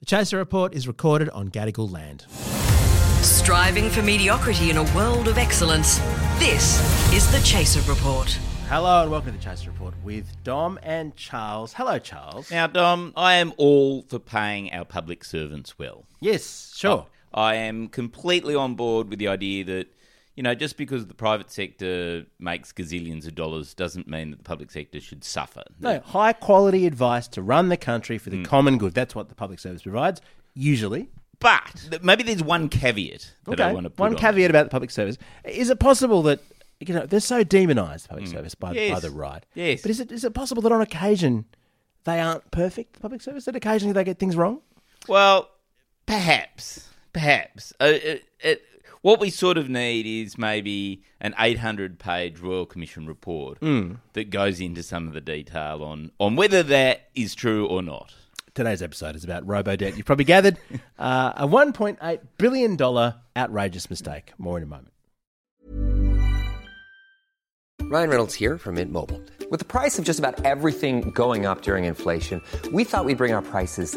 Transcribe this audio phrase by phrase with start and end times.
[0.00, 2.24] The Chaser Report is recorded on Gadigal land.
[3.20, 5.98] Striving for mediocrity in a world of excellence.
[6.38, 6.78] This
[7.12, 8.28] is the Chaser Report.
[8.68, 11.72] Hello and welcome to the Chaser Report with Dom and Charles.
[11.72, 12.48] Hello, Charles.
[12.48, 16.04] Now, Dom, I am all for paying our public servants well.
[16.20, 17.06] Yes, sure.
[17.34, 19.88] I am completely on board with the idea that,
[20.38, 24.44] you know, just because the private sector makes gazillions of dollars doesn't mean that the
[24.44, 25.64] public sector should suffer.
[25.80, 28.44] No, high quality advice to run the country for the hmm.
[28.44, 28.94] common good.
[28.94, 30.20] That's what the public service provides,
[30.54, 31.10] usually.
[31.40, 34.18] But maybe there's one caveat that I want to put One on.
[34.20, 35.18] caveat about the public service.
[35.44, 36.38] Is it possible that,
[36.78, 38.36] you know, they're so demonised, the public hmm.
[38.36, 39.44] service, by, by the right?
[39.54, 39.82] Yes.
[39.82, 41.46] But is it, is it possible that on occasion
[42.04, 44.60] they aren't perfect, the public service, that occasionally they get things wrong?
[45.08, 45.48] Well,
[46.06, 47.72] perhaps, perhaps.
[47.80, 48.62] Uh, uh it, it,
[49.02, 53.94] what we sort of need is maybe an 800-page Royal Commission report Hmm.
[54.14, 58.14] that goes into some of the detail on on whether that is true or not.
[58.54, 59.96] Today's episode is about Robodebt.
[59.96, 60.58] You've probably gathered
[60.98, 64.32] uh, a $1.8 billion outrageous mistake.
[64.36, 64.92] More in a moment.
[67.82, 69.22] Ryan Reynolds here from Mint Mobile.
[69.50, 73.32] With the price of just about everything going up during inflation, we thought we'd bring
[73.32, 73.96] our prices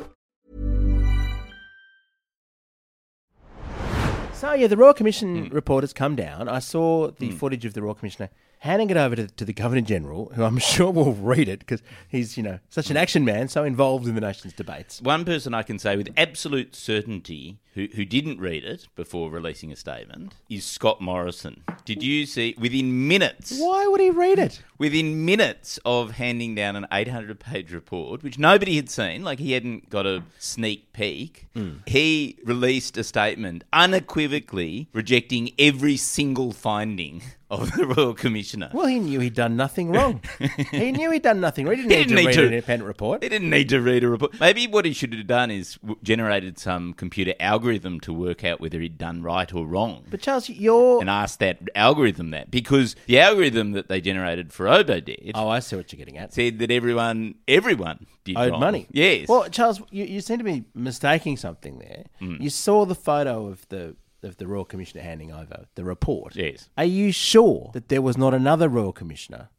[4.41, 5.53] So, yeah, the Royal Commission Hmm.
[5.53, 6.49] report has come down.
[6.49, 8.31] I saw the footage of the Royal Commissioner
[8.61, 11.81] handing it over to, to the Governor General, who I'm sure will read it because
[12.07, 15.01] he's, you know, such an action man, so involved in the nation's debates.
[15.01, 19.71] One person I can say with absolute certainty who, who didn't read it before releasing
[19.71, 21.63] a statement is Scott Morrison.
[21.85, 24.61] Did you see, within minutes, Why would he read it?
[24.77, 29.53] within minutes of handing down an 800 page report, which nobody had seen, like he
[29.53, 31.77] hadn't got a sneak peek, hmm.
[31.87, 38.69] he released a statement unequivocally rejecting every single finding of the Royal Commissioner.
[38.73, 40.21] Well, he knew he'd done nothing wrong.
[40.71, 41.75] he knew he'd done nothing wrong.
[41.75, 43.23] He didn't He need didn't to need read to- an independent report.
[43.23, 44.39] He didn't need to read a report.
[44.39, 48.59] Maybe what he should have done is w- generated some computer algorithm to work out
[48.61, 50.05] whether he'd done right or wrong.
[50.09, 51.01] But, Charles, you're.
[51.01, 55.59] and asked that algorithm that because the algorithm that they generated for Robodebt Oh, I
[55.59, 56.33] see what you're getting at.
[56.33, 58.59] said that everyone everyone did owed wrong.
[58.59, 58.87] money.
[58.91, 59.27] Yes.
[59.27, 62.05] Well, Charles, you, you seem to be mistaking something there.
[62.21, 62.39] Mm.
[62.41, 66.35] You saw the photo of the of the Royal Commissioner handing over the report.
[66.35, 66.69] Yes.
[66.77, 69.49] Are you sure that there was not another Royal Commissioner,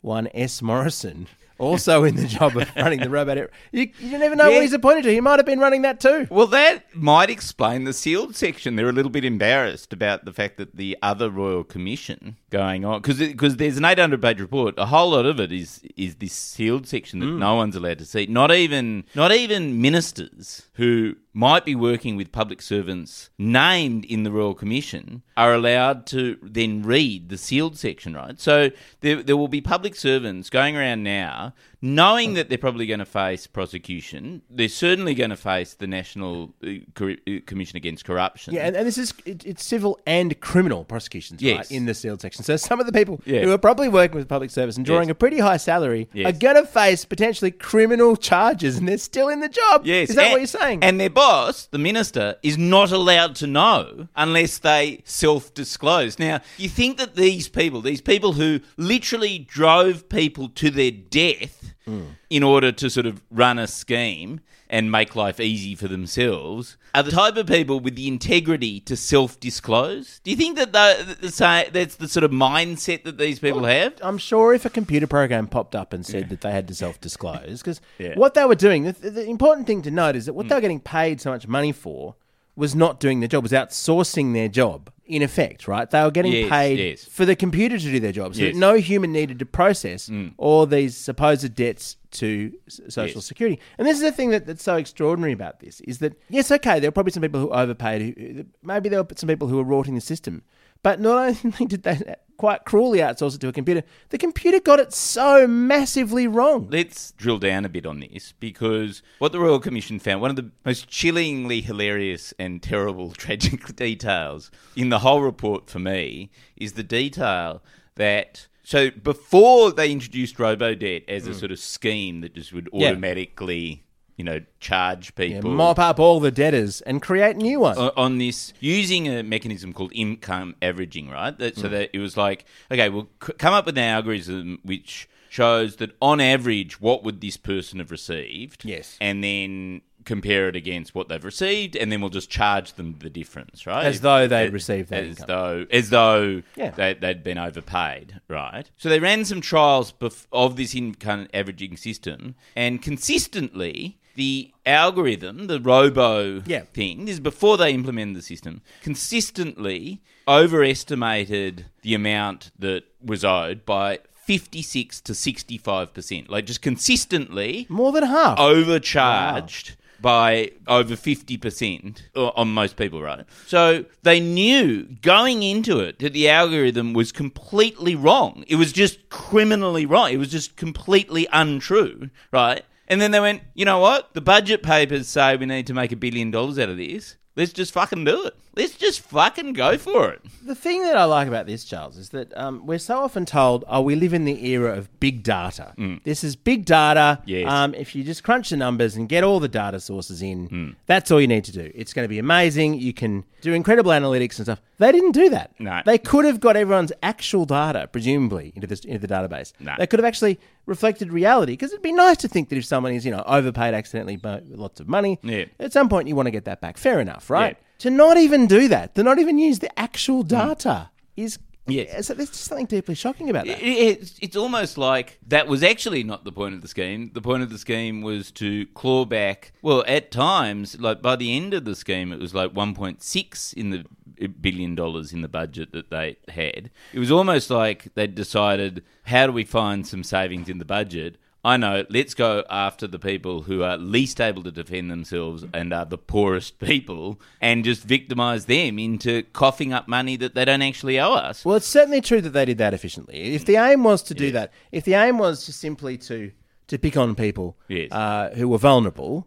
[0.00, 0.62] one S.
[0.62, 1.26] Morrison,
[1.58, 3.36] also in the job of running the robot?
[3.70, 4.54] You, you never know Yeah.
[4.54, 5.12] what he's appointed to.
[5.12, 6.26] He might have been running that too.
[6.30, 8.76] well, that might explain the sealed section.
[8.76, 13.00] They're a little bit embarrassed about the fact that the other Royal Commission going on
[13.00, 14.74] because because there's an 800 page report.
[14.76, 17.38] A whole lot of it is is this sealed section that hmm.
[17.38, 18.26] no one's allowed to see.
[18.26, 24.30] Not even not even ministers who might be working with public servants named in the
[24.30, 28.38] Royal Commission are allowed to then read the sealed section, right?
[28.38, 28.70] So
[29.00, 33.04] there, there will be public servants going around now knowing that they're probably going to
[33.04, 34.40] face prosecution.
[34.48, 36.68] They're certainly going to face the National uh,
[37.04, 38.54] uh, Commission Against Corruption.
[38.54, 41.56] Yeah, and, and this is it, it's civil and criminal prosecutions, Yes.
[41.56, 41.70] right?
[41.72, 42.44] In the sealed section.
[42.44, 43.40] So some of the people Yeah.
[43.42, 45.12] who are probably working with public service and drawing Yes.
[45.12, 46.28] a pretty high salary Yes.
[46.32, 49.82] are going to face potentially criminal charges, and they're still in the job.
[49.84, 50.10] Yes.
[50.10, 50.84] is that and- what you're saying?
[50.84, 56.18] And their boss, the minister, is not allowed to know unless they self disclose.
[56.18, 61.71] Now, you think that these people, these people who literally drove people to their death
[61.86, 62.10] Mm.
[62.30, 67.02] in order to sort of run a scheme and make life easy for themselves, are
[67.02, 70.20] the type of people with the integrity to self disclose?
[70.24, 73.94] Do you think that the, the, that's the sort of mindset that these people have?
[74.00, 77.60] I'm sure if a computer program popped up and said that they had to self-disclose,
[77.60, 78.14] because Yeah.
[78.14, 80.50] what they were doing, the, the important thing to note is that what mm.
[80.50, 82.14] they were getting paid so much money for
[82.56, 84.90] was not doing their job, was outsourcing their job.
[85.04, 85.90] In effect, right?
[85.90, 87.04] They were getting Yes, paid yes.
[87.04, 88.54] for the computer to do their job, so Yes.
[88.56, 90.32] no human needed to process mm.
[90.38, 92.52] all these supposed debts to
[92.88, 93.60] social security.
[93.76, 96.80] And this is the thing that, that's so extraordinary about this is that yes, okay,
[96.80, 98.16] there were probably some people who overpaid.
[98.16, 100.42] Who- maybe there were some people who were rorting the system,
[100.82, 104.80] but not only did they quite cruelly outsource it to a computer, the computer got
[104.80, 106.66] it so massively wrong.
[106.70, 110.36] Let's drill down a bit on this because what the Royal Commission found, one of
[110.36, 116.72] the most chillingly hilarious and terrible tragic details in the whole report for me is
[116.72, 117.62] the detail
[117.94, 118.48] that.
[118.64, 121.38] So before they introduced Robodebt as a mm.
[121.38, 123.82] sort of scheme that just would automatically
[124.16, 127.78] you know, charge Yeah, people mop up all the debtors and create new ones.
[127.78, 131.36] o- on this using a mechanism called income averaging, right?
[131.38, 131.60] That, Mm.
[131.62, 135.76] so that it was like, okay, we'll c- come up with an algorithm which shows
[135.76, 138.64] that on average, what would this person have received?
[138.64, 138.96] Yes.
[139.00, 143.08] and then compare it against what they've received, and then we'll just charge them the
[143.08, 143.86] difference, right?
[143.86, 145.26] As though they'd As- received that as income.
[145.28, 146.70] though as though Yeah.
[146.72, 148.68] they, they'd been overpaid, right?
[148.76, 155.46] So they ran some trials bef- of this income averaging system, and consistently the algorithm,
[155.46, 156.62] the robo Yeah.
[156.72, 163.64] thing, this is before they implemented the system, consistently overestimated the amount that was owed
[163.64, 166.28] by 56 to 65%.
[166.28, 168.38] Like just consistently More than half.
[168.38, 173.24] overcharged by over 50% uh, on most people, right?
[173.46, 178.44] So they knew going into it that the algorithm was completely wrong.
[178.48, 180.10] It was just criminally wrong.
[180.10, 182.64] It was just completely untrue, right?
[182.92, 184.12] And then they went, you know what?
[184.12, 187.16] The budget papers say we need to make a billion dollars out of this.
[187.34, 188.34] Let's just fucking do it.
[188.54, 190.20] Let's just fucking go for it.
[190.44, 193.64] The thing that I like about this, Charles, is that um, we're so often told,
[193.66, 195.72] "Oh, we live in the era of big data.
[196.04, 197.20] This is big data.
[197.22, 197.24] Mm.
[197.24, 197.50] Yes.
[197.50, 200.74] Um, if you just crunch the numbers and get all the data sources in, Mm.
[200.84, 201.72] that's all you need to do.
[201.74, 202.74] It's going to be amazing.
[202.78, 205.52] You can do incredible analytics and stuff." They didn't do that.
[205.58, 205.80] No.
[205.86, 209.54] They could have got everyone's actual data, presumably, into this into the database.
[209.58, 209.74] No.
[209.78, 212.92] They could have actually reflected reality because it'd be nice to think that if someone
[212.92, 215.44] is, you know, overpaid accidentally by lots of money, Yeah.
[215.58, 216.76] at some point you want to get that back.
[216.78, 217.56] Fair enough, right?
[217.58, 217.66] Yeah.
[217.80, 221.38] To not even do that, to not even use the actual data is
[221.68, 223.60] yeah, so there's just something deeply shocking about that.
[223.62, 227.12] It- It's, it's almost like that was actually not the point of the scheme.
[227.14, 229.52] The point of the scheme was to claw back.
[229.62, 233.70] Well, at times, like by the end of the scheme, it was like 1.6 in
[233.70, 233.84] the
[234.28, 236.70] billion dollars in the budget that they had.
[236.92, 241.16] It was almost like they'd decided, how do we find some savings in the budget?
[241.44, 245.72] I know, let's go after the people who are least able to defend themselves and
[245.74, 250.62] are the poorest people and just victimize them into coughing up money that they don't
[250.62, 251.44] actually owe us.
[251.44, 253.34] Well, it's certainly true that they did that efficiently.
[253.34, 256.30] If the aim was to do that, if the aim was just simply to
[256.68, 257.90] to pick on people Yes.
[257.90, 259.26] uh, who were vulnerable,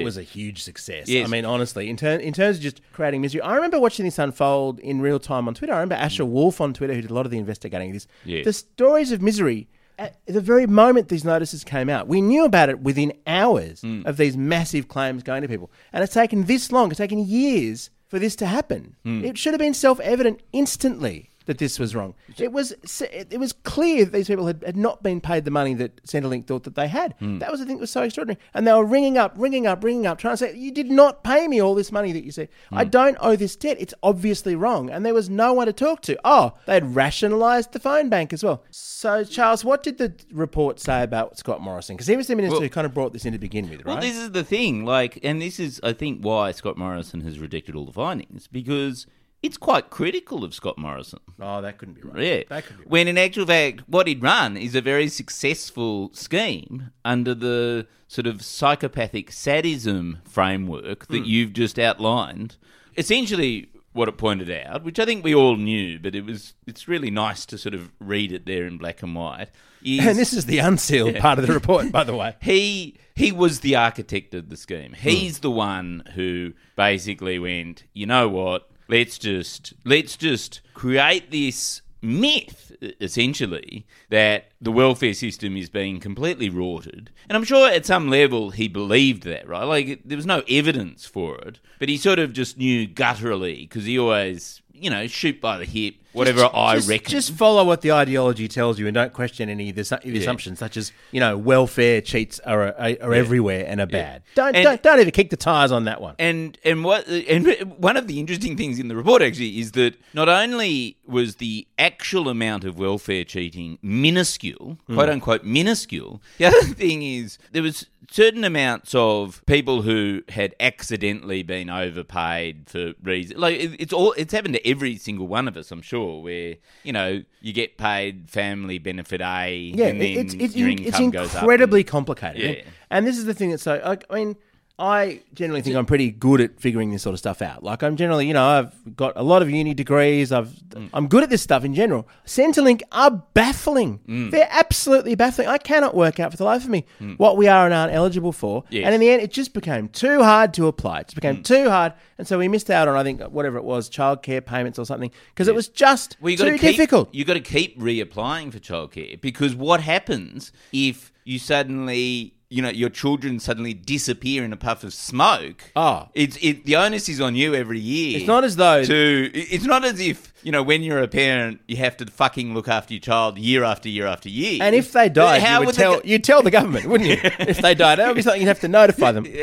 [0.00, 1.08] it was a huge success.
[1.08, 1.26] Yes.
[1.26, 4.18] I mean, honestly, in, ter- in terms of just creating misery, I remember watching this
[4.18, 5.72] unfold in real time on Twitter.
[5.72, 8.06] I remember Asher Wolf on Twitter, who did a lot of the investigating of this.
[8.24, 8.44] Yes.
[8.44, 9.68] The stories of misery.
[9.98, 14.02] At the very moment these notices came out, we knew about it within hours Hmm.
[14.04, 15.70] of these massive claims going to people.
[15.90, 18.94] And it's taken this long, it's taken years for this to happen.
[19.04, 19.24] Hmm.
[19.24, 22.14] It should have been self evident instantly that this was wrong.
[22.38, 22.72] It was
[23.10, 26.46] it was clear that these people had, had not been paid the money that Centrelink
[26.46, 27.14] thought that they had.
[27.18, 27.38] Hmm.
[27.38, 28.38] That was the thing that was so extraordinary.
[28.54, 31.24] And they were ringing up, ringing up, ringing up, trying to say, "You did not
[31.24, 32.48] pay me all this money that you said.
[32.72, 32.90] I Hmm.
[32.90, 33.76] don't owe this debt.
[33.80, 36.18] It's obviously wrong." And there was no one to talk to.
[36.24, 38.62] Oh, they had rationalised the phone bank as well.
[38.70, 41.96] So, Charles, what did the report say about Scott Morrison?
[41.96, 43.84] Because he was the minister Well- who kind of brought this in to begin with,
[43.84, 43.92] right?
[43.94, 47.38] Well, this is the thing, like, and this is, I think, why Scott Morrison has
[47.38, 49.06] rejected all the findings because
[49.46, 51.20] it's quite critical of Scott Morrison.
[51.40, 52.22] oh, that couldn't be right.
[52.22, 52.42] Yeah.
[52.48, 52.90] that could be right.
[52.90, 58.26] When in actual fact, what he'd run is a very successful scheme under the sort
[58.26, 61.12] of psychopathic sadism framework Hmm.
[61.14, 62.56] that you've just outlined.
[62.96, 66.86] Essentially, what it pointed out, which I think we all knew, but it was it's
[66.88, 69.48] really nice to sort of read it there in black and white.
[69.82, 72.36] Is And this is the unsealed part of the report, by the way.
[72.42, 74.92] he he was the architect of the scheme.
[74.92, 78.68] He's the one who basically went, you know what?
[78.88, 86.48] Let's just let's just create this myth essentially that the welfare system is being completely
[86.48, 87.10] rorted.
[87.28, 89.64] And I'm sure at some level he believed that, right?
[89.64, 93.84] Like there was no evidence for it, but he sort of just knew gutturally because
[93.84, 97.10] he always, you know, shoot by the hip, whatever Just- I just, reckon.
[97.10, 100.58] Just follow what the ideology tells you and don't question any of the, the assumptions,
[100.58, 104.22] such as you know welfare cheats are are, are everywhere and are bad.
[104.34, 106.14] Don't, And- don't don't even kick the tires on that one.
[106.18, 107.46] And and what and
[107.78, 111.66] one of the interesting things in the report actually is that not only was the
[111.78, 114.94] actual amount of welfare cheating minuscule, hmm.
[114.94, 120.54] quote unquote minuscule, the other thing is there was certain amounts of people who had
[120.60, 125.56] accidentally been overpaid for reasons like it's all it's happened to every single one of
[125.56, 130.18] us, I'm sure, where you know you get paid family benefit A, yeah, and then
[130.18, 131.42] it's it's, your income it's goes up.
[131.42, 132.42] incredibly complicated.
[132.42, 132.48] Yeah.
[132.48, 133.80] And, and this is the thing that's so.
[133.84, 134.36] I, I mean.
[134.78, 137.62] I generally think I'm pretty good at figuring this sort of stuff out.
[137.62, 140.32] Like I'm generally, you know, I've got a lot of uni degrees.
[140.32, 140.90] I've, Mm.
[140.92, 142.06] I'm good at this stuff in general.
[142.26, 144.00] Centrelink are baffling.
[144.06, 144.30] Mm.
[144.30, 145.48] They're absolutely baffling.
[145.48, 146.84] I cannot work out for the life of me
[147.16, 148.64] what we are and aren't eligible for.
[148.68, 148.84] Yes.
[148.84, 151.00] And in the end, it just became too hard to apply.
[151.00, 151.22] It just Mm.
[151.22, 154.44] became too hard, and so we missed out on I think whatever it was, childcare
[154.44, 157.08] payments or something, because it was just Well, too keep, difficult.
[157.14, 162.68] You got to keep reapplying for childcare because what happens if you suddenly you know
[162.68, 165.64] your children suddenly disappear in a puff of smoke.
[165.74, 166.08] Oh.
[166.14, 166.64] it's it.
[166.64, 168.18] The onus is on you every year.
[168.18, 169.30] It's not as though- to.
[169.34, 172.68] It's not as if you know when you're a parent, you have to fucking look
[172.68, 174.58] after your child year after year after year.
[174.62, 177.10] And if they died, How you would would tell go- you'd tell the government, wouldn't
[177.10, 177.18] you?
[177.40, 179.26] if they died, that would be something you'd have to notify them.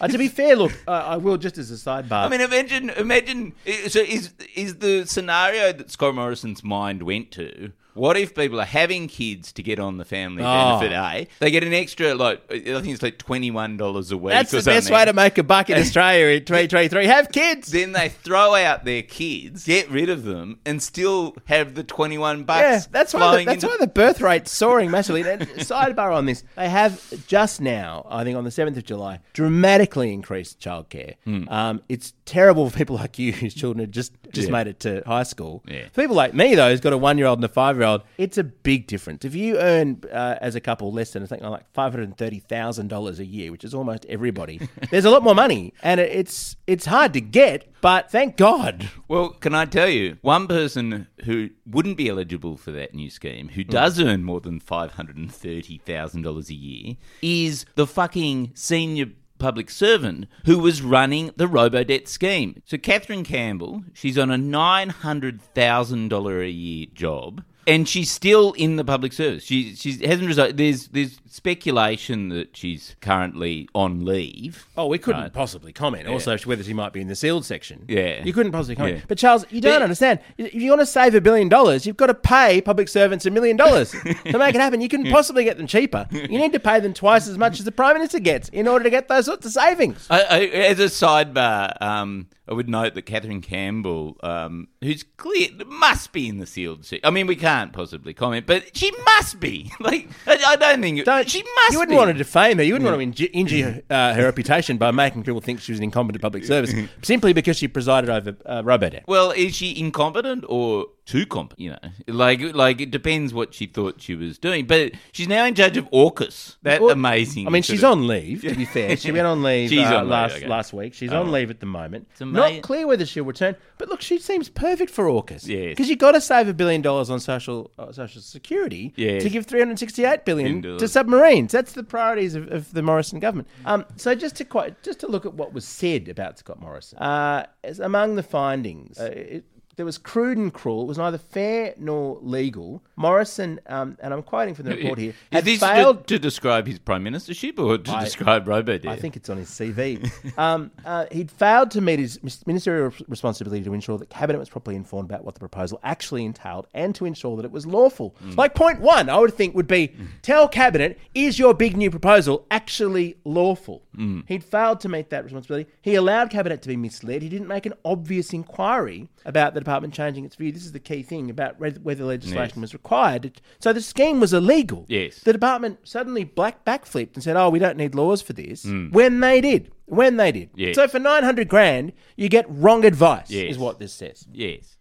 [0.00, 2.26] Uh, to be fair, look, uh, I will just as a sidebar.
[2.26, 3.52] I mean, imagine, imagine.
[3.88, 7.72] So, is is the scenario that Scott Morrison's mind went to?
[7.98, 10.78] What if people are having kids to get on the family Oh.
[10.80, 10.92] benefit?
[10.96, 14.32] A they get an extra, like I think it's like twenty one dollars a week.
[14.32, 14.94] that's or the best something.
[14.94, 17.06] way to make a buck in Australia in 2023.
[17.06, 17.68] Have kids.
[17.72, 22.18] Then they throw out their kids, get rid of them, and still have the twenty
[22.18, 22.62] one bucks.
[22.62, 23.18] Yeah, that's why.
[23.20, 25.22] The, flowing that's into- why the birth rate's soaring massively.
[25.58, 30.12] Sidebar on this: they have just now, I think, on the seventh of July, dramatically
[30.12, 31.14] increased childcare.
[31.24, 31.48] Hmm.
[31.48, 34.52] Um, it's terrible for people like you whose children have just just Yeah.
[34.52, 35.64] made it to high school.
[35.66, 35.84] Yeah.
[35.92, 38.86] For people like me, though, who's got a one-year-old and a five-year-old, it's a big
[38.86, 39.24] difference.
[39.24, 42.38] If you earn uh, as a couple less than I think like five hundred thirty
[42.38, 46.56] thousand dollars a year, which is almost everybody, there's a lot more money, and it's
[46.66, 47.72] it's hard to get.
[47.80, 48.90] But thank God.
[49.06, 53.50] Well, can I tell you, one person who wouldn't be eligible for that new scheme,
[53.50, 57.86] who does earn more than five hundred and thirty thousand dollars a year, is the
[57.86, 59.06] fucking senior
[59.38, 62.62] public servant who was running the Robodebt scheme.
[62.64, 67.44] So Catherine Campbell, she's on a nine hundred thousand dollar a year job.
[67.68, 69.44] And she's still in the public service.
[69.44, 70.56] She she hasn't resigned.
[70.58, 74.66] There's there's speculation that she's currently on leave.
[74.76, 75.32] Oh, we couldn't Right.
[75.32, 76.06] possibly comment.
[76.06, 77.84] Also, whether she might be in the sealed section.
[77.88, 78.22] Yeah.
[78.24, 78.98] you couldn't possibly comment.
[78.98, 79.02] Yeah.
[79.08, 80.20] But Charles, you don't But- understand.
[80.36, 83.30] If you want to save a billion dollars, you've got to pay public servants a
[83.30, 83.90] million dollars
[84.24, 84.80] to make it happen.
[84.80, 86.06] You couldn't possibly get them cheaper.
[86.12, 88.84] You need to pay them twice as much as the prime minister gets in order
[88.84, 90.06] to get those sorts of savings.
[90.10, 95.48] I, I, as a sidebar, um, I would note that Catherine Campbell, um, who's clear,
[95.66, 97.00] must be in the sealed seat.
[97.04, 99.70] I mean, we can't possibly comment, but she must be.
[99.80, 101.72] Like, I, I don't think Don't she must.
[101.72, 101.96] You wouldn't be.
[101.96, 102.62] want to defame her.
[102.64, 105.78] You wouldn't want to inju- injure uh, her reputation by making people think she was
[105.78, 109.02] an incompetent public service simply because she presided over uh, Robodebt.
[109.06, 111.60] Well, is she incompetent or too competent?
[111.60, 114.66] You know, like like it depends what she thought she was doing.
[114.66, 116.56] But she's now in charge of AUKUS.
[116.62, 117.46] That Well, amazing.
[117.46, 118.42] I mean, she's of- on leave.
[118.42, 120.46] To be fair, she went on leave uh, on leave, last okay.
[120.46, 120.94] last week.
[120.94, 121.20] She's Oh.
[121.20, 122.08] on leave at the moment.
[122.20, 125.46] ama- Not clear whether she'll return, but look, she seems perfect for AUKUS.
[125.46, 125.68] Yeah.
[125.70, 129.22] because you've got to save a billion dollars on social uh, social security Yes.
[129.22, 131.52] to give three hundred sixty-eight billion Billion to submarines.
[131.52, 133.48] That's the priorities of, of the Morrison government.
[133.64, 136.98] Um, so just to quite just to look at what was said about Scott Morrison,
[136.98, 138.98] uh, as among the findings.
[138.98, 139.44] Uh, it,
[139.78, 140.82] there was crude and cruel.
[140.82, 142.82] It was neither fair nor legal.
[142.96, 146.66] Morrison, um, and I'm quoting from the report here, had this failed to, to describe
[146.66, 148.86] his prime ministership or to I- describe Robodebt?
[148.86, 150.10] I think it's on his CV.
[150.36, 154.74] um, uh, he'd failed to meet his ministerial responsibility to ensure that cabinet was properly
[154.76, 158.14] informed about what the proposal actually entailed and to ensure that it was lawful.
[158.36, 162.46] Like point one, I would think would be tell cabinet is your big new proposal
[162.50, 163.82] actually lawful.
[164.26, 165.68] He'd failed to meet that responsibility.
[165.82, 167.22] He allowed cabinet to be misled.
[167.22, 170.50] He didn't make an obvious inquiry about the department changing its view.
[170.50, 173.40] This is the key thing about whether legislation was required.
[173.60, 174.86] So the scheme was illegal.
[174.88, 175.20] Yes.
[175.20, 178.88] The department suddenly black backflipped and said, "Oh, we don't need laws for this." Hmm.
[178.90, 180.50] When they did, when they did.
[180.54, 180.74] Yes.
[180.74, 183.30] So for nine hundred grand, you get wrong advice.
[183.30, 183.52] Yes.
[183.52, 184.26] Is what this says.
[184.32, 184.76] yes.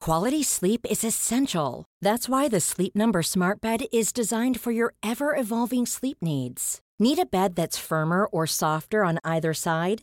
[0.00, 1.84] Quality sleep is essential.
[2.00, 6.80] That's why the Sleep Number Smart Bed is designed for your ever evolving sleep needs.
[7.00, 10.02] Need a bed that's firmer or softer on either side?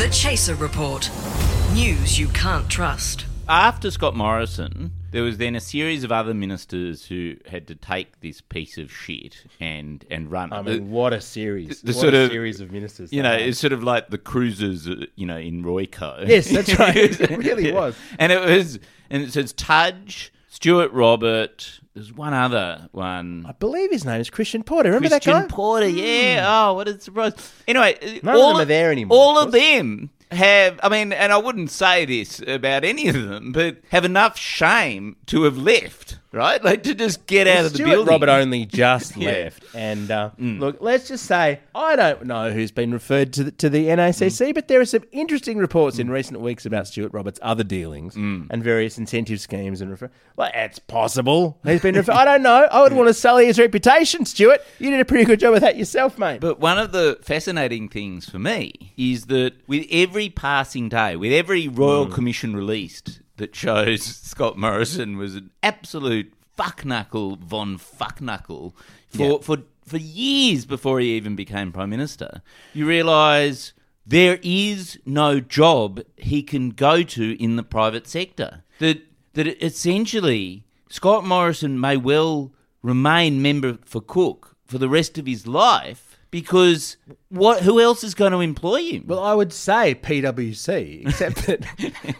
[0.00, 1.10] The Chaser Report.
[1.74, 3.26] News you can't trust.
[3.46, 8.18] After Scott Morrison, there was then a series of other ministers who had to take
[8.20, 10.64] this piece of shit and and run I it.
[10.64, 11.82] mean, what a series!
[11.82, 13.12] the- the what sort a of- series of ministers.
[13.12, 13.42] you know, had.
[13.42, 16.26] it's sort of like the cruisers, uh, you know, in Royco.
[16.26, 16.96] Yes, that's right.
[16.96, 17.74] It really Yeah.
[17.74, 17.94] was.
[18.18, 18.78] And it was,
[19.10, 21.80] and it says Tudge, Stuart Robert.
[21.94, 23.46] There's one other one.
[23.48, 24.90] I believe his name is Christian Porter.
[24.90, 25.40] Remember Christian that guy?
[25.42, 25.96] Christian Porter, hmm.
[25.96, 26.46] yeah.
[26.46, 27.52] Oh, what a surprise.
[27.68, 31.12] Anyway, None of all them are there anymore, All of of them have, I mean,
[31.12, 35.56] and I wouldn't say this about any of them, but have enough shame to have
[35.56, 36.18] left.
[36.32, 36.62] Right?
[36.62, 38.06] Like to just get out of the Stuart building.
[38.06, 39.30] Robert only just Yeah.
[39.30, 39.42] Mm.
[39.44, 43.50] left, and uh, look, let's just say I don't know who's been referred to the,
[43.52, 44.54] to the NACC, Mm.
[44.54, 48.46] but there are some interesting reports in recent weeks about Stuart Robert's other dealings Mm.
[48.50, 50.08] and various incentive schemes and refer.
[50.36, 52.12] Well, it's possible he's been referred.
[52.14, 52.68] I don't know.
[52.70, 54.60] I would want to sully his reputation, Stuart.
[54.78, 56.40] You did a pretty good job with that yourself, mate.
[56.40, 61.32] But one of the fascinating things for me is that with every passing day, with
[61.32, 62.12] every Royal Hmm.
[62.12, 68.72] Commission released that shows Scott Morrison was an absolute fuckknuckle von fuckknuckle
[69.08, 69.36] for, Yeah.
[69.42, 72.42] for, for years before he even became Prime Minister,
[72.72, 73.72] you realise
[74.06, 78.62] there is no job he can go to in the private sector.
[78.78, 79.02] That,
[79.34, 85.46] that essentially Scott Morrison may well remain member for Cook for the rest of his
[85.46, 86.96] life because
[87.28, 87.62] what?
[87.62, 89.04] Who else is going to employ him?
[89.06, 91.64] Well, I would say PwC, except that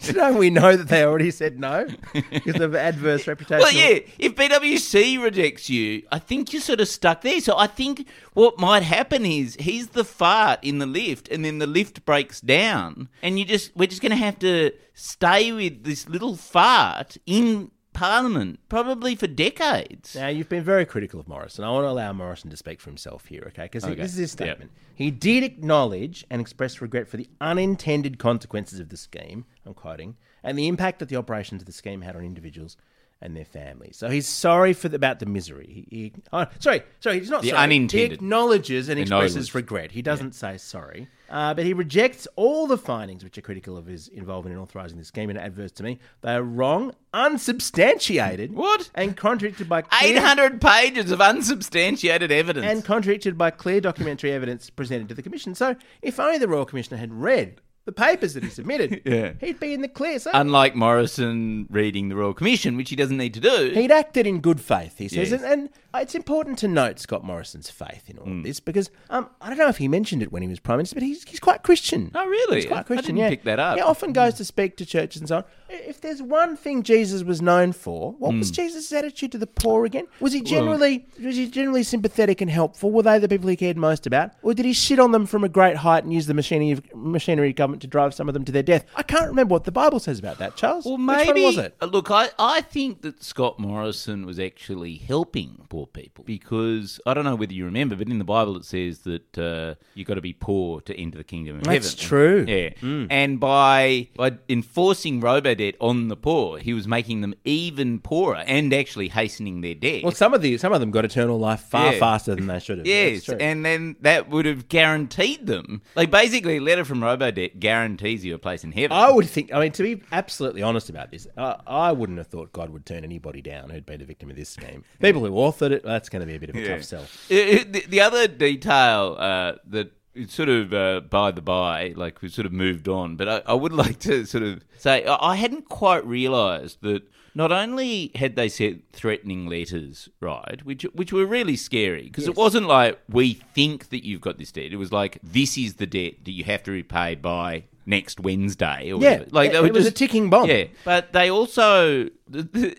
[0.13, 1.87] don't we know that they already said no
[2.31, 3.61] because of adverse reputation?
[3.61, 4.01] Well, yeah.
[4.19, 7.41] If PwC rejects you, I think you're sort of stuck there.
[7.41, 11.59] So I think what might happen is he's the fart in the lift, and then
[11.59, 15.85] the lift breaks down, and you just we're just going to have to stay with
[15.85, 20.15] this little fart in Parliament probably for decades.
[20.17, 21.65] Now, you've been very critical of Morrison.
[21.65, 23.65] I want to allow Morrison to speak for himself here, okay?
[23.65, 23.95] Because Okay.
[23.95, 24.39] this is his Yep.
[24.49, 24.71] statement.
[24.95, 30.17] He did acknowledge and express regret for the unintended consequences of the scheme, I'm quoting,
[30.43, 32.79] and the impact that the operations of the scheme had on individuals
[33.23, 33.97] and their families.
[33.97, 35.87] So he's sorry for the, about the misery.
[35.91, 37.63] He, he oh, sorry, sorry, he's not The sorry.
[37.65, 38.11] unintended.
[38.11, 39.93] He acknowledges and expresses regret.
[39.93, 41.09] He doesn't say sorry.
[41.29, 44.99] Uh, but he rejects all the findings which are critical of his involvement in authorising
[44.99, 46.01] the scheme and adverse to me.
[46.23, 48.53] They are wrong, unsubstantiated.
[48.55, 48.91] What?
[48.95, 52.67] And contradicted by clear- 800 pages of unsubstantiated evidence.
[52.67, 55.55] and contradicted by clear documentary evidence presented to the commission.
[55.55, 59.33] So, if only the Royal Commissioner had read the papers that he submitted, Yeah.
[59.41, 60.19] he'd be in the clear.
[60.19, 63.71] So Unlike Morrison reading the Royal Commission, which he doesn't need to do.
[63.75, 65.31] he'd acted in good faith, he says.
[65.33, 65.43] Yes.
[65.43, 65.69] And, and
[66.03, 68.39] it's important to note Scott Morrison's faith in all Hmm.
[68.39, 70.79] of this because um, I don't know if he mentioned it when he was Prime
[70.79, 72.13] Minister, but he's, he's quite Christian.
[72.15, 72.57] Oh, really?
[72.63, 73.29] He's I quite Christian, didn't yeah.
[73.31, 73.75] pick that up.
[73.77, 75.45] He often goes to speak to churches and so on.
[75.69, 78.39] If there's one thing Jesus was known for, what Hmm.
[78.39, 80.07] was Jesus' attitude to the poor again?
[80.21, 82.91] Was he generally was he generally sympathetic and helpful?
[82.93, 85.43] Were they the people he cared most about, or did he shit on them from
[85.45, 88.35] a great height and use the machinery of machinery of government to drive some of
[88.35, 88.85] them to their death?
[88.97, 90.85] I can't remember what the Bible says about that, Charles.
[90.85, 91.45] Well, maybe.
[91.45, 91.77] was it?
[91.81, 97.15] Uh, Look, I, I think that Scott Morrison was actually helping poor people because I
[97.15, 100.15] don't know whether you remember, but in the Bible it says that uh, you've got
[100.15, 101.83] to be poor to enter the kingdom of That's heaven.
[101.83, 102.45] That's true.
[102.49, 103.07] Yeah.
[103.11, 108.73] And by, by enforcing robo-debt on the poor, he was making them even poorer and
[108.73, 110.03] actually hastening their death.
[110.03, 111.99] Well, some of the some of them got eternal life far Yeah.
[111.99, 112.87] faster than they should have.
[112.87, 115.83] Yes, and then that would have guaranteed them.
[115.95, 118.97] Like basically, a letter from Robodebt guarantees you a place in heaven.
[118.97, 119.53] I would think.
[119.53, 122.87] I mean, to be absolutely honest about this, I, I wouldn't have thought God would
[122.87, 124.85] turn anybody down who'd been a victim of this scheme.
[125.01, 127.03] People who authored it, that's going to be a bit of a tough sell.
[127.31, 131.93] Uh, uh, The, the other detail uh, that is sort of uh, by the by,
[131.97, 135.05] like we've sort of moved on, but I, I would like to sort of say
[135.05, 137.03] I I hadn't quite realised that
[137.35, 142.37] not only had they sent threatening letters, right, which which were really scary because it
[142.37, 144.73] wasn't like we think that you've got this debt.
[144.73, 148.93] It was like this is the debt that you have to repay by next Wednesday
[148.93, 149.27] or Yeah, whatever.
[149.33, 150.49] Like it- it was a ticking bomb.
[150.49, 152.09] Yeah, but they also,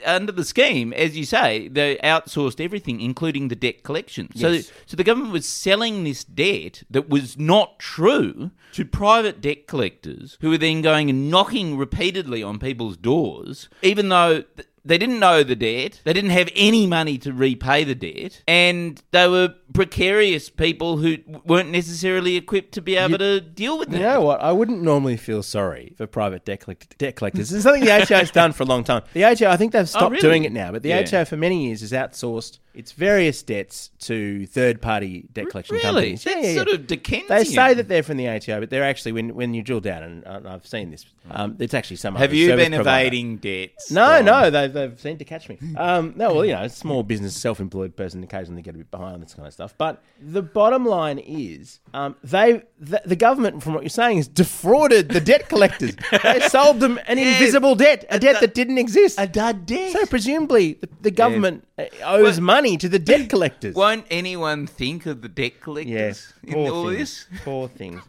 [0.06, 4.30] under the scheme, as you say, they outsourced everything, including the debt collection.
[4.36, 4.72] So, Yes.
[4.86, 10.38] so the government was selling this debt that was not true to private debt collectors,
[10.42, 14.44] who were then going and knocking repeatedly on people's doors, even though.
[14.82, 16.02] Th- they didn't know the debt.
[16.04, 21.18] They didn't have any money to repay the debt, and they were precarious people who
[21.46, 24.14] weren't necessarily equipped to be able to deal with You that.
[24.16, 24.42] know what?
[24.42, 27.52] I wouldn't normally feel sorry for private debt, collect- debt collectors.
[27.54, 29.04] It's something the HA's done for a long time.
[29.14, 30.22] The ATO, I think they've oh, stopped Oh, really?
[30.22, 31.00] doing it now, but the Yeah.
[31.00, 36.16] ATO for many years has outsourced its various debts to third-party debt collection Really?
[36.18, 36.24] companies.
[36.24, 37.28] That's sort of Dickensian.
[37.28, 40.04] They say that they're from the ATO, but they're actually when when you drill down,
[40.04, 41.06] and, and I've seen this.
[41.30, 42.16] Um, it's actually some.
[42.16, 43.08] Have you been provider.
[43.08, 43.92] evading debts?
[43.92, 45.58] No, no, they've, they've seemed to catch me.
[45.78, 49.22] Um, no, well, you know, small business, self-employed person occasionally get a bit behind on
[49.22, 49.76] this kind of stuff.
[49.78, 54.28] But the bottom line is, um, they, the, the government, from what you're saying, has
[54.28, 55.96] defrauded the debt collectors.
[56.24, 59.20] they sold them an invisible debt, a debt that didn't exist.
[59.20, 59.92] A dud debt.
[59.94, 63.76] So presumably, the, the government uh owes Well- money to the debt collectors.
[63.76, 66.98] Won't anyone think of the debt collectors Yes, in all things.
[67.32, 67.42] this?
[67.44, 68.02] Poor things.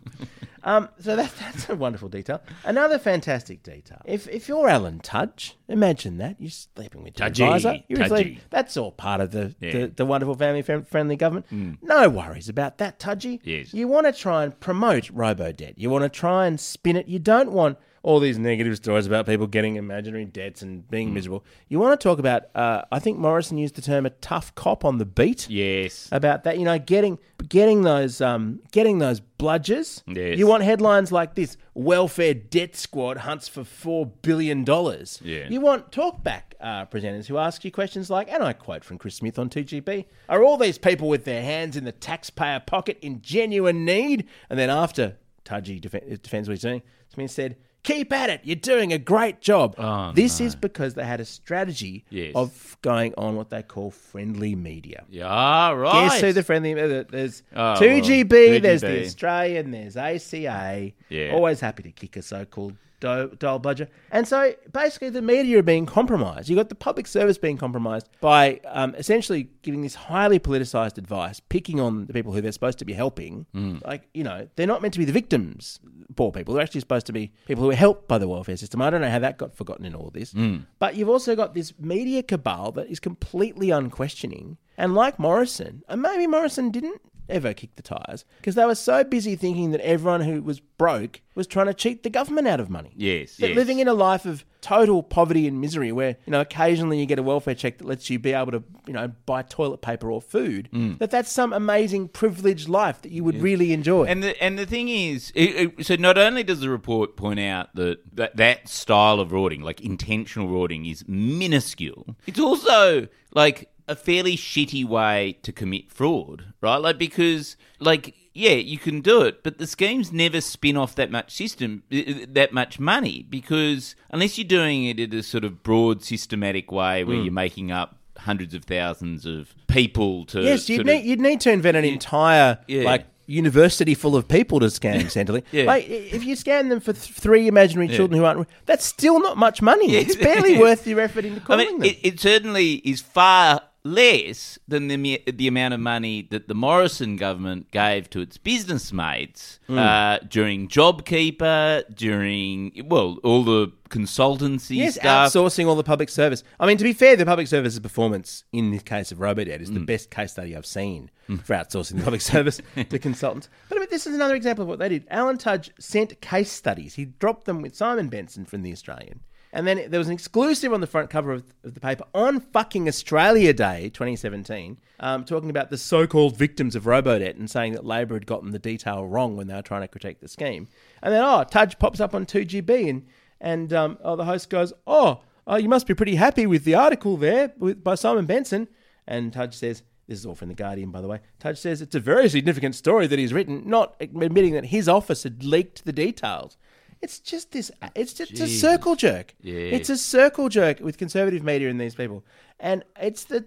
[0.65, 2.41] um, so that, that's a wonderful detail.
[2.65, 4.01] Another fantastic detail.
[4.05, 7.83] If if you're Alan Tudge, imagine that you're sleeping with your Tudgy, advisor.
[7.89, 8.09] You're Tudgy.
[8.09, 9.73] sleeping- That's all part of the, Yeah.
[9.73, 11.47] the, the wonderful family friendly government.
[11.83, 13.41] No worries about that, Tudgy.
[13.43, 13.75] Yes.
[13.75, 15.75] You want to try and promote robo debt.
[15.79, 17.09] You want to try and spin it.
[17.09, 17.79] You don't want.
[18.05, 21.15] All these negative stories about people getting imaginary debts and being Hmm.
[21.15, 21.45] miserable.
[21.69, 22.45] You want to talk about?
[22.55, 25.49] Uh, I think Morrison used the term a tough cop on the beat.
[25.49, 26.09] Yes.
[26.11, 30.03] About that, you know, getting getting those um, getting those bludgers.
[30.07, 30.37] Yes.
[30.39, 35.21] You want headlines like this: Welfare debt squad hunts for four billion dollars.
[35.25, 35.49] Yeah.
[35.49, 39.15] You want talkback uh, presenters who ask you questions like, and I quote from Chris
[39.17, 43.23] Smith on 2GB: Are all these people with their hands in the taxpayer pocket in
[43.23, 44.27] genuine need?
[44.51, 47.57] And then after Tudgy def- defends what he's doing, Smith said.
[47.85, 48.41] Keep at it.
[48.45, 49.75] You're doing a great job.
[50.15, 52.33] this is because they had a strategy Yes.
[52.37, 55.05] of going on what they call friendly media.
[55.11, 56.09] Yeah, right.
[56.11, 56.75] Guess who the friendly?
[56.81, 60.93] uh, There's Oh, 2GB, well, there's the Australian, there's ACA.
[61.09, 61.33] Yeah.
[61.33, 62.45] Always happy to kick a so
[63.03, 63.89] called do- dole bludger.
[64.11, 66.49] And so basically, the media are being compromised.
[66.49, 71.41] You've got the public service being compromised by um, essentially giving this highly politicized advice,
[71.41, 73.47] picking on the people who they're supposed to be helping.
[73.55, 73.85] Mm.
[73.85, 75.81] Like, you know, they're not meant to be the victims,
[76.17, 76.55] poor people.
[76.55, 78.83] They're actually supposed to be people who are helped by the welfare system.
[78.83, 80.33] I don't know how that got forgotten in all this.
[80.33, 80.67] Mm.
[80.79, 84.59] But you've also got this media cabal that is completely unquestioning.
[84.79, 87.01] And like Morrison, and maybe Morrison didn't
[87.33, 91.21] ever kick the tires because they were so busy thinking that everyone who was broke
[91.35, 92.93] was trying to cheat the government out of money.
[92.95, 93.57] Yes, That yes.
[93.57, 97.19] living in a life of total poverty and misery where, you know, occasionally you get
[97.19, 100.21] a welfare check that lets you be able to, you know, buy toilet paper or
[100.21, 100.99] food, Mm.
[100.99, 104.05] that that's some amazing privileged life that you would really enjoy.
[104.05, 107.41] And the and the thing is, it, it- so not only does the report point
[107.41, 113.69] out that, that that style of rorting, like intentional rorting, is minuscule, it's also like
[113.89, 116.77] a fairly shitty way to commit fraud, right?
[116.77, 121.11] Like because, like, yeah, you can do it, but the schemes never spin off that
[121.11, 126.03] much system, that much money, because unless you're doing it in a sort of broad,
[126.03, 127.25] systematic way where Mm.
[127.25, 131.41] you're making up hundreds of thousands of people to Yes, you'd need, of- you'd need
[131.41, 132.85] to invent an entire Yeah.
[132.85, 135.45] like university full of people to scam Centrelink.
[135.53, 135.65] Yeah.
[135.65, 137.97] Like if you scan them for th- three imaginary Yeah.
[137.97, 139.95] children who aren't, that's still not much money.
[139.97, 141.89] It's barely worth your effort into I calling mean, them.
[141.89, 147.17] it, it certainly is far less than the the amount of money that the Morrison
[147.17, 149.79] government gave to its business mates Mm.
[149.79, 155.33] uh, during JobKeeper, during well, all the consultancy Yes, stuff.
[155.33, 156.43] outsourcing all the public service.
[156.61, 159.71] I mean, to be fair, the public service's performance in the case of Robodebt is
[159.71, 159.87] the Mm.
[159.87, 161.11] best case study I've seen
[161.45, 163.49] for outsourcing the public service to consultants.
[163.69, 165.07] But I mean, this is another example of what they did.
[165.11, 166.95] Alan Tudge sent case studies.
[166.95, 169.21] He dropped them with Simon Benson from The Australian.
[169.53, 172.41] And then there was an exclusive on the front cover of, of the paper on
[172.41, 177.75] fucking Australia Day 2017, um, talking about the so called victims of Robodebt and saying
[177.75, 180.69] that Labor had gotten the detail wrong when they were trying to critique the scheme.
[181.03, 183.07] And then, oh, Tudge pops up on 2GB and
[183.43, 186.77] and um, oh, the host goes, "Oh, oh, you must be pretty happy with the
[186.77, 188.69] article there with, by Simon Benson."
[189.07, 191.97] And Tudge says, "This is all from the Guardian, by the way." Tudge says it's
[191.97, 195.93] a very significant story that he's written, not admitting that his office had leaked the
[195.93, 196.57] details.
[197.03, 197.71] It's just this.
[197.95, 199.35] It's just a circle jerk.
[199.41, 199.55] Yeah.
[199.55, 202.25] It's a circle jerk with conservative media and these people,
[202.61, 203.45] and it's the.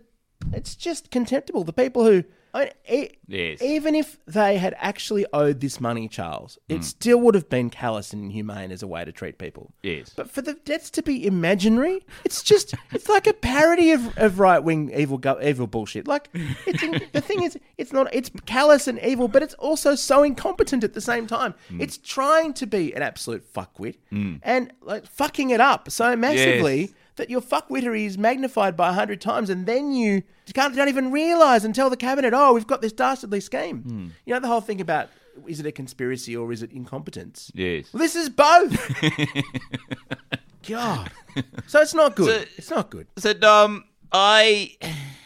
[0.53, 1.63] It's just contemptible.
[1.63, 2.23] The people who.
[2.55, 3.61] I mean, e- Yes.
[3.61, 6.83] Even if they had actually owed this money, Charles, it Mm.
[6.83, 9.73] still would have been callous and inhumane as a way to treat people.
[9.83, 10.11] Yes.
[10.15, 14.39] But for the debts to be imaginary, it's just it's like a parody of, of
[14.39, 16.07] right wing evil evil bullshit.
[16.07, 16.29] Like
[16.67, 20.23] it's in, the thing is, it's not it's callous and evil, but it's also so
[20.23, 21.55] incompetent at the same time.
[21.79, 24.39] It's trying to be an absolute fuckwit Mm.
[24.43, 26.89] and like fucking it up so massively Yes.
[27.17, 30.23] That your fuckwittery is magnified by a hundred times, and then you
[30.53, 34.07] can't don't even realise and tell the cabinet, "Oh, we've got this dastardly scheme." Hmm.
[34.25, 35.09] You know the whole thing about
[35.47, 37.51] is it a conspiracy or is it incompetence?
[37.53, 37.91] Yes.
[37.93, 38.73] Well, this is both.
[40.67, 41.11] God,
[41.67, 42.41] so it's not good.
[42.47, 43.07] So- it's not good.
[43.17, 44.75] So, Dom, I.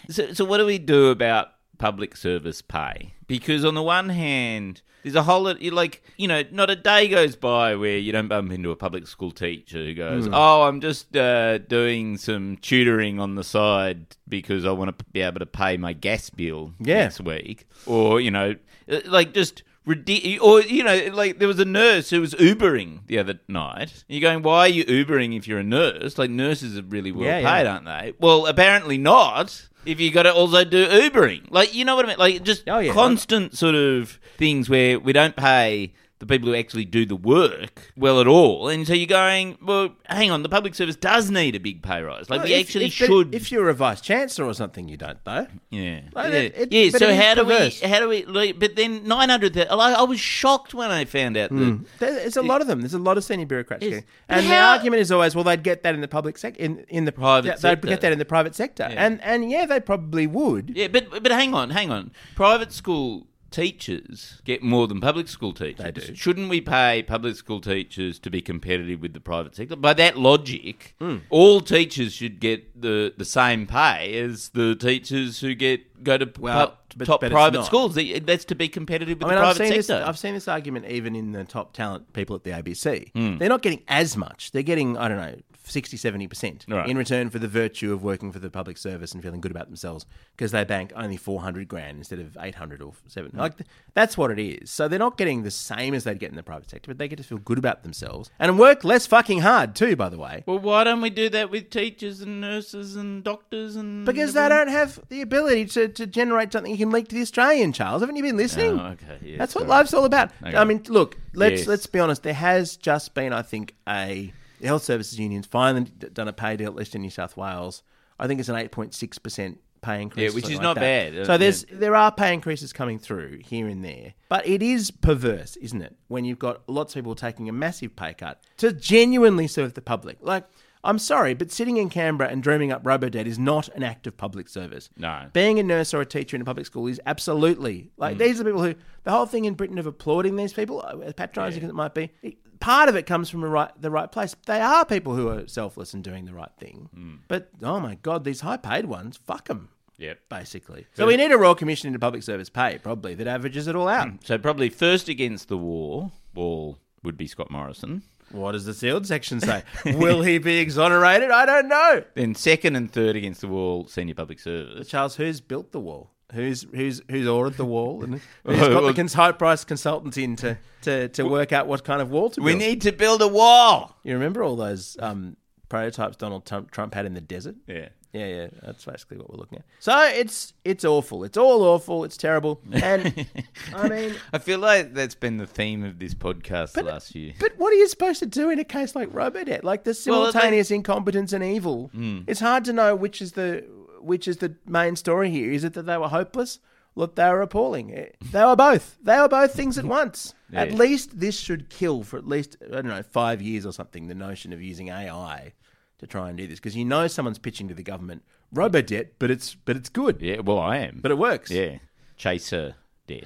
[0.10, 3.13] So, so what do we do about public service pay?
[3.30, 7.08] Because on the one hand, there's a whole lot, like, you know, not a day
[7.08, 10.32] goes by where you don't bump into a public school teacher who goes, Mm.
[10.34, 15.22] "Oh, I'm just uh, doing some tutoring on the side because I want to be
[15.22, 17.04] able to pay my gas bill Yeah.
[17.04, 18.56] next week," or you know,
[18.92, 19.63] uh, like just.
[19.88, 24.04] Ridic- or you know, like there was a nurse who was Ubering the other night.
[24.08, 26.18] You're going, why are you Ubering if you're a nurse?
[26.18, 27.58] Like nurses are really well Yeah, yeah.
[27.58, 28.13] paid, aren't they?
[28.20, 29.68] Well, apparently not.
[29.86, 32.63] If you got to also do Ubering, like you know what I mean, like just
[32.68, 32.94] Oh, yeah.
[32.94, 37.93] constant sort of things where we don't pay the people who actually do the work
[37.95, 41.55] well at all, and so you're going, well, hang on, the public service does need
[41.55, 42.29] a big pay rise.
[42.29, 43.34] Like Well, we if- actually if- should.
[43.34, 45.47] If you're a vice chancellor or something, you don't though.
[45.69, 46.89] yeah, Like, yeah, it- it- yeah.
[46.97, 47.82] So how do perverse.
[47.82, 47.88] we?
[47.88, 48.51] How do we?
[48.51, 49.55] But then nine hundred.
[49.55, 51.55] Like, I was shocked when I found out that.
[51.55, 51.84] Hmm.
[51.99, 52.82] There's a lot of them.
[52.82, 53.86] There's a lot of senior bureaucrats.
[53.86, 54.03] Yes.
[54.27, 57.05] And the argument is always, well, they'd get that in the public sector, in, in
[57.05, 59.05] the Private yeah, They'd get that in the private sector, Yeah.
[59.05, 60.71] and and yeah, they probably would.
[60.75, 62.12] Yeah, but but hang on, hang on.
[62.36, 65.83] Private school teachers get more than public school teachers.
[65.83, 66.15] They do.
[66.15, 69.75] Shouldn't we pay public school teachers to be competitive with the private sector?
[69.75, 71.17] By that logic, Hmm.
[71.29, 76.31] all teachers should get the, the same pay as the teachers who get go to
[76.39, 77.95] Well, but- top but private schools.
[78.23, 80.07] That's to be competitive with I mean, the I've private seen, this, sector.
[80.07, 83.12] I've seen this argument even in the top talent people at the ABC.
[83.13, 83.38] Hmm.
[83.38, 84.51] They're not getting as much.
[84.51, 85.35] They're getting, I don't know,
[85.69, 86.89] 60, 70% Right.
[86.89, 89.67] in return for the virtue of working for the public service and feeling good about
[89.67, 90.05] themselves
[90.36, 93.32] because they bank only 400 grand instead of 800 or 7.
[93.32, 93.38] Hmm.
[93.39, 94.69] Like, th- that's what it is.
[94.71, 97.08] So they're not getting the same as they'd get in the private sector, but they
[97.08, 100.43] get to feel good about themselves and work less fucking hard too, by the way.
[100.45, 104.47] well, why don't we do that with teachers and nurses and doctors and Because they
[104.49, 108.01] don't have the ability to, to generate something you can leak to the Australian, Charles.
[108.01, 108.79] Haven't you been listening?
[108.79, 109.69] Oh, okay, yeah, That's what sorry.
[109.69, 110.32] life's all about.
[110.45, 110.55] Okay.
[110.58, 111.67] I mean, look, let's Yes.
[111.67, 112.23] let's be honest.
[112.23, 116.58] There has just been, I think, a the health services unions finally done a pay
[116.58, 117.84] deal, at least in New South Wales.
[118.19, 120.74] I think it's an eight point six percent pay increase, Yeah, which is like not
[120.76, 120.82] that.
[121.13, 121.17] bad.
[121.19, 121.78] Uh, So there's yeah.
[121.80, 125.95] there are pay increases coming through here and there, but it is perverse, isn't it?
[126.10, 129.82] When you've got lots of people taking a massive pay cut to genuinely serve the
[129.82, 130.45] public, like.
[130.82, 134.15] I'm sorry, but sitting in Canberra and dreaming up Robodebt is not an act of
[134.15, 134.89] public service.
[134.95, 135.26] No.
[135.34, 138.45] Being a nurse or a teacher in a public school is absolutely like these are
[138.45, 141.69] people who the whole thing in Britain of applauding these people, uh, as patronising as
[141.69, 142.12] it might be,
[142.60, 144.36] part of it comes from the right the right place.
[144.45, 146.89] They are people who are selfless and doing the right thing.
[146.93, 147.15] Hmm.
[147.28, 149.69] But oh my god, these high paid ones, fuck them.
[149.98, 150.19] Yep.
[150.30, 153.76] Basically, so we need a royal commission into public service pay, probably that averages it
[153.76, 154.10] all out.
[154.10, 154.15] Hmm.
[154.24, 158.04] So probably first against the war, wall would be Scott Morrison.
[158.32, 159.63] what does the sealed section say?
[159.86, 161.32] Will he be exonerated?
[161.32, 162.04] I don't know.
[162.13, 164.88] Then second and third against the wall, senior public service.
[164.88, 166.12] Charles, who's built the wall?
[166.34, 170.36] Who's who's who's ordered the wall and who's got the cons- high price consultants in
[170.38, 172.46] to, to, to work out what kind of wall to build?
[172.46, 173.98] We need to build a wall.
[174.04, 175.38] You remember all those um,
[175.70, 177.56] prototypes Donald Trump, Trump had in the desert?
[177.68, 177.89] Yeah.
[178.12, 179.65] Yeah, yeah, that's basically what we're looking at.
[179.80, 181.24] So it's it's awful.
[181.24, 182.04] It's all awful.
[182.04, 182.60] It's terrible.
[182.72, 183.28] And
[183.76, 187.34] I mean, I feel like that's been the theme of this podcast the last year.
[187.39, 189.62] but what are you supposed to do in a case like Robodebt?
[189.63, 191.92] Like the Well, simultaneous incompetence and evil.
[192.28, 193.63] It's hard to know which is the
[194.01, 195.51] which is the main story here.
[195.51, 196.59] Is it that they were hopeless?
[196.95, 197.93] Look, they were appalling.
[197.93, 198.97] Eh, They were both.
[199.01, 200.33] They were both things at once.
[200.51, 204.07] At least this should kill for at least I don't know five years or something.
[204.07, 205.53] The notion of using AI
[205.99, 209.29] to try and do this because you know someone's pitching to the government Robodebt, but
[209.29, 210.21] it's but it's good.
[210.21, 210.99] yeah, well, I am.
[211.01, 211.51] But it works.
[211.51, 211.77] yeah,
[212.17, 213.25] chaser debt.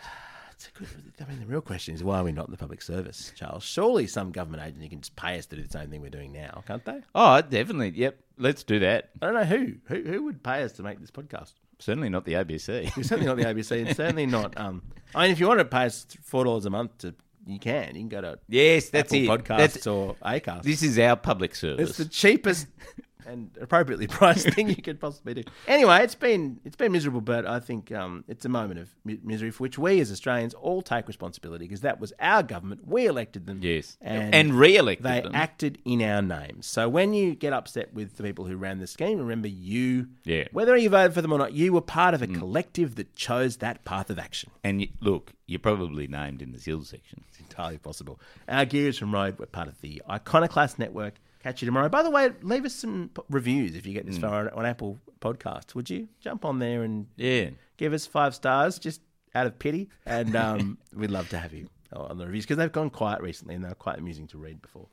[0.80, 2.58] It's a good, I mean, the real question is why are we not in the
[2.58, 3.64] public service, Charles?
[3.64, 6.32] Surely some government agency can just pay us to do the same thing we're doing
[6.34, 7.02] now, can't they?
[7.14, 7.92] Oh, definitely.
[7.96, 9.12] Yep, let's do that.
[9.22, 9.74] I don't know who.
[9.86, 11.54] Who, who would pay us to make this podcast?
[11.80, 12.92] Certainly not the ABC.
[13.06, 14.58] Certainly not the ABC, and certainly not.
[14.60, 14.84] Um,
[15.14, 17.14] I mean, if you want to pay us four dollars a month, to
[17.46, 17.88] you can.
[17.96, 19.44] You can go to yes, that's Apple it.
[19.44, 20.64] Podcasts That's- or Acast.
[20.64, 21.90] this is our public service.
[21.90, 22.68] It's the cheapest
[23.28, 25.44] and appropriately priced thing you could possibly do.
[25.68, 29.20] Anyway, it's been it's been miserable, but I think um, it's a moment of mi-
[29.24, 32.88] misery for which we as Australians all take responsibility because that was our government.
[32.88, 33.60] We elected them.
[33.62, 35.36] yes, and, and re-elected they them.
[35.36, 36.66] acted in our names.
[36.68, 40.44] So when you get upset with the people who ran the scheme, remember you, Yeah.
[40.44, 40.54] Mm.
[40.54, 43.58] whether you voted for them or not, you were part of a collective that chose
[43.58, 44.50] that path of action.
[44.64, 47.24] and you, look, you're probably named in the Sills section.
[47.30, 48.20] It's entirely possible.
[48.48, 51.16] Our Gears from Rode were part of the Iconoclast Network.
[51.44, 51.90] Catch you tomorrow.
[51.90, 54.66] By the way, leave us some p- reviews if you get this far on, on
[54.66, 55.76] Apple Podcasts.
[55.76, 57.50] Would you jump on there and Yeah.
[57.78, 59.02] give us five stars just
[59.36, 59.90] out of pity?
[60.06, 63.56] And um, we'd love to have you on the reviews because they've gone quiet recently
[63.56, 64.88] and they're quite amusing to read before.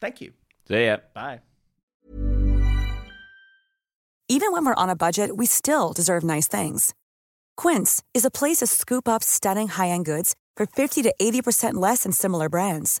[0.00, 0.32] Thank you.
[0.66, 0.96] See ya.
[1.14, 1.40] Bye.
[4.28, 6.94] Even when we're on a budget, we still deserve nice things.
[7.56, 12.02] Quince is a place to scoop up stunning high-end goods for 50 to 80% less
[12.02, 13.00] than similar brands.